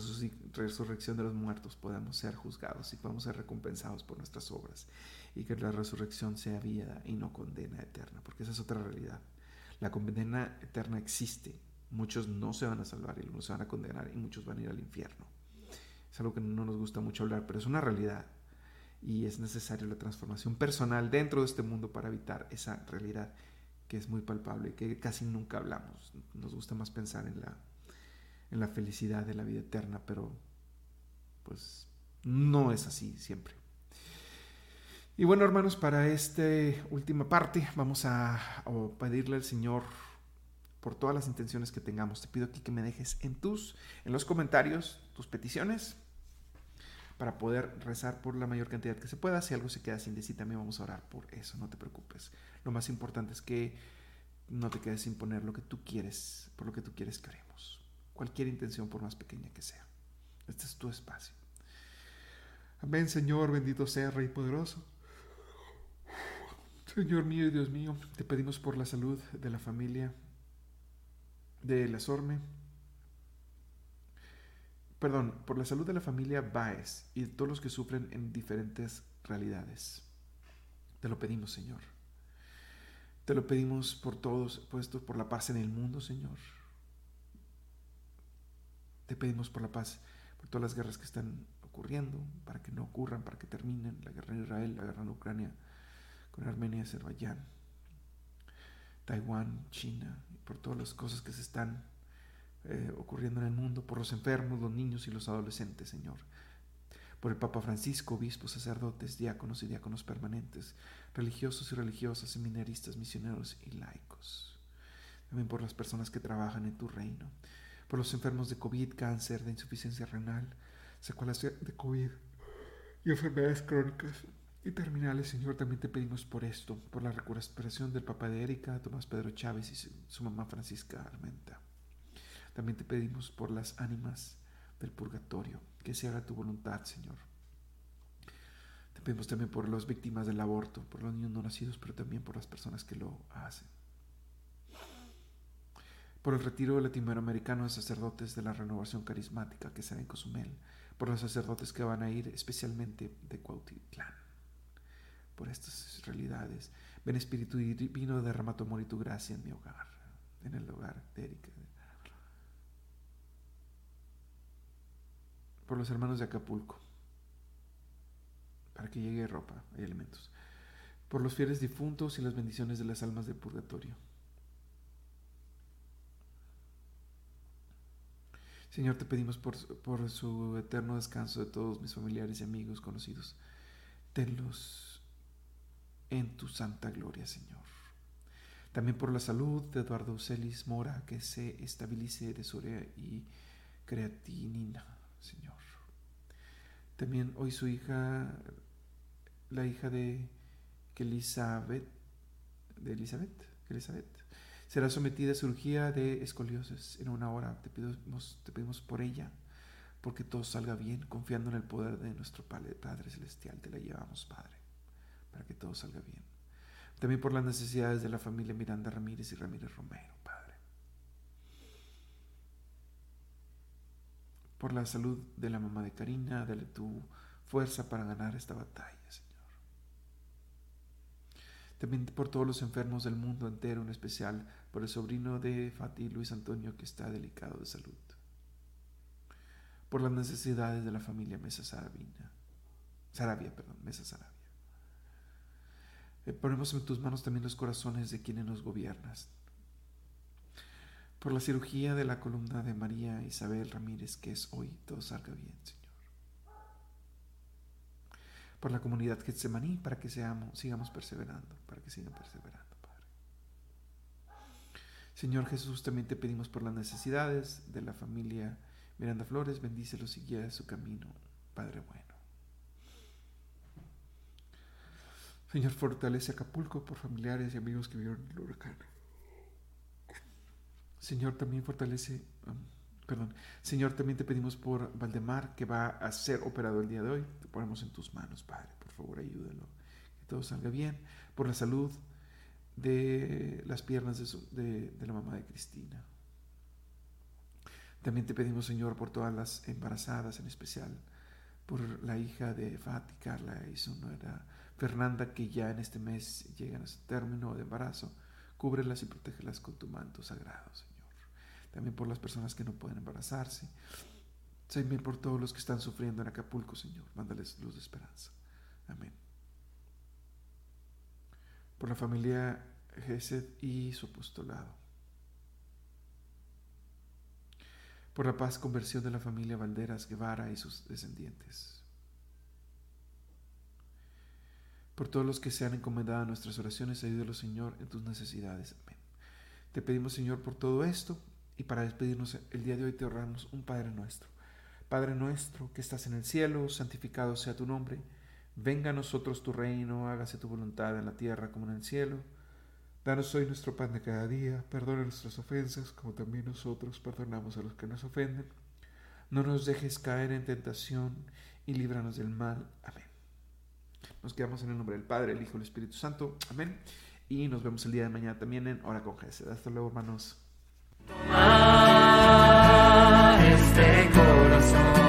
resurrección 0.55 1.17
de 1.17 1.23
los 1.25 1.35
muertos 1.35 1.77
podamos 1.77 2.17
ser 2.17 2.35
juzgados 2.35 2.93
y 2.93 2.97
podamos 2.97 3.25
ser 3.25 3.37
recompensados 3.37 4.03
por 4.03 4.19
nuestras 4.19 4.51
obras 4.51 4.87
y 5.35 5.45
que 5.45 5.57
la 5.57 5.73
resurrección 5.73 6.37
sea 6.37 6.61
vida 6.61 7.03
y 7.05 7.15
no 7.15 7.33
condena 7.33 7.81
eterna, 7.81 8.21
porque 8.23 8.43
esa 8.43 8.53
es 8.53 8.61
otra 8.61 8.83
realidad. 8.83 9.21
La 9.81 9.91
condena 9.91 10.59
eterna 10.63 10.99
existe, 10.99 11.59
muchos 11.91 12.29
no 12.29 12.53
se 12.53 12.67
van 12.67 12.81
a 12.81 12.85
salvar 12.85 13.17
y 13.19 13.23
algunos 13.23 13.47
se 13.47 13.53
van 13.53 13.63
a 13.63 13.69
condenar 13.69 14.11
y 14.15 14.17
muchos 14.17 14.45
van 14.45 14.59
a 14.59 14.63
ir 14.63 14.69
al 14.69 14.79
infierno. 14.79 15.27
Es 16.11 16.19
algo 16.21 16.35
que 16.35 16.41
no 16.41 16.65
nos 16.65 16.77
gusta 16.77 17.01
mucho 17.01 17.25
hablar, 17.25 17.47
pero 17.47 17.59
es 17.59 17.67
una 17.67 17.81
realidad 17.81 18.27
y 19.03 19.27
es 19.27 19.39
necesaria 19.39 19.87
la 19.87 19.97
transformación 19.97 20.57
personal 20.57 21.11
dentro 21.11 21.41
de 21.41 21.47
este 21.47 21.63
mundo 21.63 21.91
para 21.91 22.09
evitar 22.09 22.47
esa 22.51 22.85
realidad 22.87 23.33
que 23.89 23.97
es 23.97 24.09
muy 24.09 24.21
palpable, 24.21 24.75
que 24.75 24.99
casi 24.99 25.25
nunca 25.25 25.57
hablamos. 25.57 26.13
Nos 26.35 26.55
gusta 26.55 26.75
más 26.75 26.91
pensar 26.91 27.27
en 27.27 27.41
la, 27.41 27.57
en 28.51 28.61
la 28.61 28.69
felicidad 28.69 29.25
de 29.25 29.35
la 29.35 29.43
vida 29.43 29.61
eterna, 29.61 30.01
pero 30.07 30.33
pues 31.43 31.89
no 32.23 32.73
es 32.73 32.87
así 32.87 33.19
siempre. 33.19 33.55
Y 35.17 35.25
bueno, 35.25 35.45
hermanos, 35.45 35.77
para 35.77 36.07
esta 36.09 36.43
última 36.91 37.29
parte 37.29 37.69
vamos 37.75 38.05
a, 38.05 38.37
a, 38.37 38.99
pedirle 38.99 39.37
al 39.37 39.45
Señor 39.45 39.83
por 40.81 40.95
todas 40.95 41.15
las 41.15 41.27
intenciones 41.27 41.73
que 41.73 41.81
tengamos. 41.81 42.21
Te 42.21 42.29
pido 42.29 42.47
aquí 42.47 42.61
que 42.61 42.71
me 42.71 42.83
dejes 42.83 43.19
en 43.21 43.35
tus, 43.35 43.77
en 44.05 44.13
los 44.13 44.25
comentarios, 44.25 45.01
tus 45.15 45.27
peticiones 45.27 45.97
para 47.21 47.37
poder 47.37 47.79
rezar 47.85 48.23
por 48.23 48.35
la 48.35 48.47
mayor 48.47 48.71
cantidad 48.71 48.97
que 48.97 49.07
se 49.07 49.15
pueda. 49.15 49.43
Si 49.43 49.53
algo 49.53 49.69
se 49.69 49.83
queda 49.83 49.99
sin 49.99 50.15
decir, 50.15 50.39
también 50.39 50.59
vamos 50.59 50.81
a 50.81 50.85
orar 50.85 51.07
por 51.11 51.27
eso, 51.35 51.59
no 51.59 51.69
te 51.69 51.77
preocupes. 51.77 52.31
Lo 52.65 52.73
más 52.73 52.89
importante 52.89 53.35
es 53.35 53.43
que 53.43 53.77
no 54.49 54.71
te 54.71 54.81
quedes 54.81 55.03
sin 55.03 55.17
poner 55.17 55.45
lo 55.45 55.53
que 55.53 55.61
tú 55.61 55.85
quieres, 55.85 56.51
por 56.57 56.67
lo 56.67 56.73
que 56.73 56.81
tú 56.81 56.93
quieres 56.95 57.19
que 57.19 57.29
oremos. 57.29 57.79
Cualquier 58.15 58.49
intención, 58.49 58.89
por 58.89 59.03
más 59.03 59.17
pequeña 59.17 59.53
que 59.53 59.61
sea. 59.61 59.85
Este 60.49 60.65
es 60.65 60.77
tu 60.77 60.89
espacio. 60.89 61.35
Amén, 62.81 63.07
Señor, 63.07 63.53
bendito 63.53 63.87
sea, 63.87 64.11
Rey 64.11 64.29
poderoso. 64.29 64.83
Señor 66.95 67.27
mío 67.27 67.49
y 67.49 67.51
Dios 67.51 67.69
mío, 67.69 67.99
te 68.17 68.25
pedimos 68.25 68.59
por 68.59 68.79
la 68.79 68.87
salud 68.87 69.21
de 69.35 69.51
la 69.51 69.59
familia 69.59 70.15
de 71.63 71.87
la 71.87 72.01
Sorme 72.01 72.39
perdón, 75.01 75.35
por 75.47 75.59
la 75.59 75.65
salud 75.65 75.87
de 75.87 75.95
la 75.95 76.01
familia 76.01 76.43
Baez 76.43 77.11
y 77.15 77.23
de 77.23 77.29
todos 77.29 77.49
los 77.49 77.61
que 77.61 77.71
sufren 77.71 78.09
en 78.13 78.33
diferentes 78.33 79.03
realidades. 79.25 80.03
Te 81.01 81.09
lo 81.09 81.19
pedimos, 81.19 81.53
Señor. 81.53 81.81
Te 83.25 83.35
lo 83.35 83.47
pedimos 83.47 83.95
por 83.95 84.15
todos, 84.15 84.59
puesto 84.59 85.01
por 85.01 85.17
la 85.17 85.29
paz 85.29 85.49
en 85.51 85.57
el 85.57 85.71
mundo, 85.71 86.01
Señor. 86.03 86.37
Te 89.07 89.17
pedimos 89.17 89.49
por 89.49 89.63
la 89.63 89.73
paz, 89.73 90.01
por 90.37 90.49
todas 90.49 90.63
las 90.63 90.75
guerras 90.75 90.99
que 90.99 91.05
están 91.05 91.47
ocurriendo, 91.63 92.23
para 92.45 92.61
que 92.61 92.71
no 92.71 92.83
ocurran, 92.83 93.23
para 93.23 93.39
que 93.39 93.47
terminen, 93.47 93.99
la 94.05 94.11
guerra 94.11 94.35
en 94.35 94.43
Israel, 94.43 94.77
la 94.77 94.85
guerra 94.85 95.03
en 95.03 95.09
Ucrania, 95.09 95.51
con 96.31 96.47
Armenia, 96.47 96.83
Azerbaiyán, 96.83 97.43
Taiwán, 99.07 99.67
China, 99.71 100.19
y 100.31 100.37
por 100.37 100.59
todas 100.59 100.79
las 100.79 100.93
cosas 100.93 101.23
que 101.23 101.33
se 101.33 101.41
están 101.41 101.90
eh, 102.65 102.93
ocurriendo 102.97 103.41
en 103.41 103.47
el 103.47 103.53
mundo, 103.53 103.87
por 103.87 103.99
los 103.99 104.13
enfermos, 104.13 104.61
los 104.61 104.71
niños 104.71 105.09
y 105.09 105.11
los 105.11 105.29
adolescentes, 105.29 105.89
Señor. 105.89 106.19
Por 107.21 107.33
el 107.33 107.39
Papa 107.39 107.61
Francisco, 107.63 108.15
obispos, 108.17 108.53
sacerdotes, 108.53 109.19
diáconos 109.19 109.63
y 109.63 109.67
diáconos 109.67 110.05
permanentes, 110.05 110.75
religiosos 111.15 111.73
y 111.73 111.75
religiosas, 111.75 112.31
seminaristas, 112.31 112.97
misioneros 112.97 113.57
y 113.63 113.73
laicos. 113.73 114.59
También 115.29 115.49
por 115.49 115.63
las 115.63 115.75
personas 115.75 116.11
que 116.11 116.21
trabajan 116.21 116.67
en 116.67 116.77
tu 116.77 116.89
reino. 116.89 117.31
Por 117.89 117.99
los 117.99 118.13
enfermos 118.15 118.51
de 118.51 118.59
COVID, 118.59 118.95
cáncer, 118.95 119.43
de 119.43 119.53
insuficiencia 119.53 120.07
renal, 120.07 120.55
secuelas 121.01 121.41
de 121.41 121.75
COVID 121.77 122.11
y 123.05 123.11
enfermedades 123.11 123.63
crónicas. 123.63 124.25
y 124.63 124.73
terminales, 124.73 125.29
Señor, 125.29 125.57
también 125.57 125.81
te 125.81 125.89
pedimos 125.89 126.27
por 126.27 126.45
esto, 126.45 126.77
por 126.91 127.03
la 127.03 127.13
recuperación 127.13 127.93
del 127.95 128.05
papá 128.05 128.29
de 128.29 128.43
Erika, 128.43 128.79
Tomás 128.83 129.07
Pedro 129.07 129.31
Chávez 129.31 129.73
y 129.73 129.91
su 130.07 130.23
mamá 130.23 130.45
Francisca 130.45 131.01
Armenta. 131.03 131.61
También 132.53 132.77
te 132.77 132.85
pedimos 132.85 133.31
por 133.31 133.51
las 133.51 133.79
ánimas 133.81 134.37
del 134.81 134.91
purgatorio, 134.91 135.61
que 135.83 135.95
se 135.95 136.09
haga 136.09 136.25
tu 136.25 136.35
voluntad, 136.35 136.85
Señor. 136.85 137.17
Te 138.93 139.01
pedimos 139.01 139.27
también 139.27 139.51
por 139.51 139.69
las 139.69 139.87
víctimas 139.87 140.27
del 140.27 140.41
aborto, 140.41 140.83
por 140.85 141.03
los 141.03 141.15
niños 141.15 141.31
no 141.31 141.43
nacidos, 141.43 141.79
pero 141.79 141.95
también 141.95 142.23
por 142.23 142.37
las 142.37 142.47
personas 142.47 142.85
que 142.85 142.97
lo 142.97 143.19
hacen. 143.31 143.67
Por 146.23 146.35
el 146.35 146.43
retiro 146.43 146.79
latinoamericano 146.81 147.65
de 147.65 147.71
sacerdotes 147.71 148.35
de 148.35 148.43
la 148.43 148.53
renovación 148.53 149.05
carismática 149.05 149.73
que 149.73 149.83
será 149.83 150.01
en 150.01 150.07
Cozumel, 150.07 150.59
por 150.99 151.09
los 151.09 151.21
sacerdotes 151.21 151.73
que 151.73 151.83
van 151.83 152.03
a 152.03 152.11
ir 152.11 152.29
especialmente 152.29 153.17
de 153.29 153.39
Cuautitlán 153.39 154.21
por 155.41 155.49
estas 155.49 156.03
realidades. 156.05 156.71
Ven 157.03 157.17
Espíritu 157.17 157.57
Divino, 157.57 158.21
derrama 158.21 158.59
tu 158.59 158.65
amor 158.65 158.83
y 158.83 158.85
tu 158.85 158.99
gracia 158.99 159.35
en 159.37 159.43
mi 159.43 159.53
hogar, 159.53 159.87
en 160.45 160.55
el 160.55 160.69
hogar 160.69 161.03
de 161.15 161.25
Erika. 161.25 161.40
Por 165.71 165.79
los 165.79 165.89
hermanos 165.89 166.19
de 166.19 166.25
Acapulco, 166.25 166.81
para 168.75 168.91
que 168.91 169.01
llegue 169.01 169.29
ropa 169.29 169.63
y 169.79 169.85
alimentos. 169.85 170.29
Por 171.09 171.21
los 171.21 171.37
fieles 171.37 171.61
difuntos 171.61 172.19
y 172.19 172.23
las 172.23 172.35
bendiciones 172.35 172.81
de 172.81 172.85
las 172.85 173.05
almas 173.05 173.27
del 173.27 173.37
purgatorio. 173.37 173.95
Señor, 178.71 178.97
te 178.97 179.05
pedimos 179.05 179.39
por, 179.39 179.57
por 179.83 180.11
su 180.11 180.57
eterno 180.59 180.97
descanso 180.97 181.39
de 181.45 181.53
todos 181.53 181.81
mis 181.81 181.95
familiares 181.95 182.41
y 182.41 182.43
amigos 182.43 182.81
conocidos. 182.81 183.37
Tenlos 184.13 185.01
en 186.11 186.37
tu 186.37 186.49
santa 186.49 186.91
gloria, 186.91 187.29
Señor. 187.29 187.63
También 188.73 188.99
por 188.99 189.13
la 189.13 189.21
salud 189.21 189.63
de 189.71 189.83
Eduardo 189.83 190.19
Celis 190.19 190.67
Mora, 190.67 191.05
que 191.07 191.21
se 191.21 191.63
estabilice 191.63 192.35
de 192.35 192.43
soria 192.43 192.81
y 192.97 193.23
creatinina, 193.87 194.85
Señor. 195.21 195.60
También 197.01 197.33
hoy 197.37 197.51
su 197.51 197.67
hija, 197.67 198.31
la 199.49 199.65
hija 199.67 199.89
de 199.89 200.29
Elizabeth, 200.97 201.89
de 202.77 202.93
Elizabeth, 202.93 203.43
Elizabeth, 203.71 204.05
será 204.69 204.91
sometida 204.91 205.33
a 205.33 205.35
cirugía 205.35 205.93
de 205.93 206.23
escoliosis 206.23 207.01
en 207.01 207.09
una 207.09 207.31
hora. 207.31 207.63
Te 207.63 207.71
pedimos, 207.71 208.39
te 208.45 208.53
pedimos 208.53 208.83
por 208.83 209.01
ella, 209.01 209.31
porque 210.03 210.25
todo 210.25 210.45
salga 210.45 210.75
bien, 210.75 211.01
confiando 211.07 211.49
en 211.49 211.57
el 211.57 211.63
poder 211.63 211.99
de 211.99 212.13
nuestro 212.13 212.45
Padre, 212.45 212.75
Padre 212.75 213.09
Celestial. 213.09 213.59
Te 213.63 213.71
la 213.71 213.79
llevamos, 213.79 214.27
Padre 214.27 214.61
para 215.31 215.45
que 215.45 215.55
todo 215.55 215.75
salga 215.75 216.01
bien. 216.01 216.23
También 216.99 217.21
por 217.21 217.33
las 217.33 217.45
necesidades 217.45 218.03
de 218.03 218.09
la 218.09 218.19
familia 218.19 218.53
Miranda 218.53 218.91
Ramírez 218.91 219.33
y 219.33 219.37
Ramírez 219.37 219.75
Romero, 219.75 220.13
Por 224.61 224.75
la 224.75 224.85
salud 224.85 225.19
de 225.39 225.49
la 225.49 225.59
mamá 225.59 225.83
de 225.83 225.93
Karina, 225.93 226.45
dale 226.45 226.67
tu 226.67 227.03
fuerza 227.47 227.89
para 227.89 228.05
ganar 228.05 228.37
esta 228.37 228.53
batalla, 228.53 229.09
Señor. 229.09 229.31
También 231.79 232.05
por 232.05 232.29
todos 232.29 232.47
los 232.47 232.61
enfermos 232.61 233.05
del 233.05 233.17
mundo 233.17 233.49
entero, 233.49 233.81
en 233.81 233.89
especial 233.89 234.47
por 234.71 234.83
el 234.83 234.89
sobrino 234.91 235.39
de 235.39 235.71
Fati, 235.71 236.11
Luis 236.11 236.31
Antonio, 236.31 236.77
que 236.77 236.85
está 236.85 237.11
delicado 237.11 237.59
de 237.59 237.65
salud. 237.65 237.95
Por 239.89 240.03
las 240.03 240.13
necesidades 240.13 240.85
de 240.85 240.93
la 240.93 241.01
familia 241.01 241.39
Mesa 241.39 241.65
Sarabina. 241.65 242.31
Sarabia, 243.15 243.57
perdón, 243.57 243.79
Mesa 243.83 244.05
Sarabia. 244.05 244.29
Eh, 246.27 246.35
ponemos 246.35 246.75
en 246.75 246.85
tus 246.85 247.01
manos 247.01 247.23
también 247.23 247.45
los 247.45 247.57
corazones 247.57 248.11
de 248.11 248.21
quienes 248.21 248.45
nos 248.45 248.63
gobiernas. 248.63 249.31
Por 251.21 251.35
la 251.35 251.41
cirugía 251.41 251.95
de 251.95 252.07
la 252.07 252.19
columna 252.19 252.63
de 252.63 252.73
María 252.73 253.23
Isabel 253.23 253.71
Ramírez, 253.71 254.17
que 254.17 254.33
es 254.33 254.49
hoy, 254.53 254.75
todo 254.87 255.03
salga 255.03 255.35
bien, 255.35 255.53
Señor. 255.63 255.81
Por 258.59 258.73
la 258.73 258.81
comunidad 258.81 259.21
Getsemaní, 259.21 259.77
para 259.77 260.01
que 260.01 260.09
seamos, 260.09 260.59
sigamos 260.59 260.89
perseverando, 260.89 261.55
para 261.67 261.83
que 261.83 261.91
sigan 261.91 262.15
perseverando, 262.15 262.75
Padre. 262.81 263.05
Señor 265.15 265.45
Jesús, 265.45 265.83
también 265.83 266.09
te 266.09 266.17
pedimos 266.17 266.49
por 266.49 266.63
las 266.63 266.73
necesidades 266.73 267.71
de 267.71 267.83
la 267.83 267.93
familia 267.93 268.57
Miranda 268.97 269.27
Flores, 269.27 269.61
bendícelos 269.61 270.17
y 270.17 270.23
guía 270.23 270.51
su 270.51 270.65
camino, 270.65 271.07
Padre 271.53 271.81
bueno. 271.81 272.15
Señor, 275.53 275.73
fortalece 275.73 276.33
Acapulco 276.33 276.83
por 276.83 276.97
familiares 276.97 277.53
y 277.53 277.59
amigos 277.59 277.89
que 277.89 277.99
vieron 277.99 278.27
el 278.31 278.41
huracán. 278.41 278.77
Señor, 281.01 281.37
también 281.37 281.65
fortalece, 281.65 282.23
um, 282.47 282.55
perdón, 283.07 283.35
Señor, 283.63 283.95
también 283.95 284.17
te 284.17 284.25
pedimos 284.25 284.55
por 284.55 284.97
Valdemar, 284.97 285.57
que 285.57 285.65
va 285.65 285.89
a 285.89 286.13
ser 286.13 286.41
operado 286.45 286.81
el 286.81 286.89
día 286.89 287.03
de 287.03 287.11
hoy. 287.11 287.25
Te 287.41 287.49
ponemos 287.49 287.83
en 287.83 287.91
tus 287.91 288.15
manos, 288.15 288.45
Padre, 288.45 288.69
por 288.79 288.93
favor, 288.93 289.19
ayúdalo, 289.19 289.67
que 290.21 290.27
todo 290.29 290.45
salga 290.45 290.71
bien. 290.71 290.97
Por 291.35 291.49
la 291.49 291.55
salud 291.55 291.91
de 292.77 293.65
las 293.67 293.83
piernas 293.83 294.19
de, 294.53 294.91
de 294.93 295.07
la 295.07 295.13
mamá 295.13 295.35
de 295.35 295.45
Cristina. 295.45 296.05
También 298.03 298.27
te 298.27 298.35
pedimos, 298.35 298.67
Señor, 298.67 298.97
por 298.97 299.11
todas 299.11 299.35
las 299.35 299.67
embarazadas, 299.69 300.39
en 300.39 300.47
especial 300.47 300.97
por 301.71 302.03
la 302.03 302.19
hija 302.19 302.53
de 302.53 302.77
Fati, 302.79 303.15
Carla 303.21 303.63
y 303.73 303.77
su 303.77 303.95
nuera 304.01 304.45
Fernanda, 304.77 305.33
que 305.33 305.49
ya 305.49 305.71
en 305.71 305.79
este 305.79 306.01
mes 306.01 306.53
llegan 306.57 306.83
a 306.83 306.87
su 306.87 306.99
término 307.07 307.55
de 307.55 307.63
embarazo, 307.63 308.13
cúbrelas 308.57 309.03
y 309.05 309.07
protégelas 309.07 309.61
con 309.61 309.75
tu 309.75 309.87
manto 309.87 310.21
sagrado, 310.23 310.75
Señor. 310.75 310.90
También 311.71 311.95
por 311.95 312.09
las 312.09 312.19
personas 312.19 312.55
que 312.55 312.65
no 312.65 312.73
pueden 312.73 312.99
embarazarse. 312.99 313.69
También 314.73 315.03
por 315.03 315.17
todos 315.17 315.41
los 315.41 315.53
que 315.53 315.59
están 315.59 315.81
sufriendo 315.81 316.23
en 316.23 316.29
Acapulco, 316.29 316.77
Señor. 316.77 317.05
Mándales 317.15 317.59
luz 317.61 317.75
de 317.75 317.81
esperanza. 317.81 318.33
Amén. 318.89 319.13
Por 321.79 321.89
la 321.89 321.95
familia 321.95 322.65
Gesed 323.07 323.45
y 323.61 323.93
su 323.93 324.07
apostolado. 324.07 324.75
Por 328.15 328.27
la 328.27 328.37
paz, 328.37 328.59
conversión 328.59 329.03
de 329.05 329.11
la 329.11 329.21
familia 329.21 329.57
Valderas 329.57 330.09
Guevara 330.09 330.51
y 330.51 330.57
sus 330.57 330.87
descendientes 330.89 331.81
Por 335.01 335.09
todos 335.09 335.25
los 335.25 335.41
que 335.41 335.51
se 335.51 335.65
han 335.65 335.73
encomendado 335.73 336.21
a 336.21 336.27
nuestras 336.27 336.59
oraciones, 336.59 337.03
ayúdalo, 337.05 337.33
Señor, 337.33 337.75
en 337.81 337.89
tus 337.89 338.03
necesidades. 338.03 338.75
Amén. 338.85 338.99
Te 339.73 339.81
pedimos, 339.81 340.13
Señor, 340.13 340.43
por 340.43 340.55
todo 340.57 340.85
esto 340.85 341.19
y 341.61 341.65
para 341.65 341.83
despedirnos 341.83 342.39
el 342.53 342.65
día 342.65 342.75
de 342.79 342.85
hoy 342.85 342.93
te 342.93 343.05
ahorramos 343.05 343.47
un 343.53 343.63
Padre 343.63 343.91
nuestro. 343.91 344.31
Padre 344.89 345.15
nuestro 345.15 345.71
que 345.75 345.83
estás 345.83 346.07
en 346.07 346.15
el 346.15 346.25
cielo, 346.25 346.71
santificado 346.71 347.37
sea 347.37 347.55
tu 347.55 347.67
nombre. 347.67 348.01
Venga 348.57 348.89
a 348.89 348.93
nosotros 348.95 349.43
tu 349.43 349.53
reino, 349.53 350.09
hágase 350.09 350.39
tu 350.39 350.49
voluntad 350.49 350.99
en 350.99 351.05
la 351.05 351.19
tierra 351.19 351.53
como 351.53 351.67
en 351.67 351.77
el 351.77 351.85
cielo. 351.85 352.17
Danos 353.05 353.35
hoy 353.35 353.45
nuestro 353.45 353.77
pan 353.77 353.93
de 353.93 354.01
cada 354.01 354.27
día, 354.27 354.65
perdona 354.71 355.03
nuestras 355.03 355.39
ofensas 355.39 355.93
como 355.93 356.15
también 356.15 356.47
nosotros 356.47 356.99
perdonamos 356.99 357.59
a 357.59 357.63
los 357.63 357.75
que 357.75 357.87
nos 357.87 358.05
ofenden. 358.05 358.47
No 359.29 359.43
nos 359.43 359.67
dejes 359.67 359.99
caer 359.99 360.33
en 360.33 360.47
tentación 360.47 361.15
y 361.67 361.75
líbranos 361.75 362.17
del 362.17 362.31
mal. 362.31 362.71
Amén. 362.85 363.05
Nos 364.23 364.33
quedamos 364.33 364.63
en 364.63 364.71
el 364.71 364.79
nombre 364.79 364.97
del 364.97 365.05
Padre, 365.05 365.33
el 365.33 365.43
Hijo 365.43 365.53
y 365.53 365.57
el 365.57 365.65
Espíritu 365.65 365.93
Santo. 365.93 366.39
Amén. 366.49 366.81
Y 367.29 367.49
nos 367.49 367.63
vemos 367.63 367.85
el 367.85 367.93
día 367.93 368.05
de 368.05 368.09
mañana 368.09 368.39
también 368.39 368.67
en 368.67 368.83
Hora 368.83 369.03
con 369.03 369.19
Jesús. 369.19 369.47
Hasta 369.49 369.69
luego, 369.69 369.89
hermanos. 369.89 370.40
Toma 371.07 371.37
este 373.53 374.11
corazón. 374.15 375.00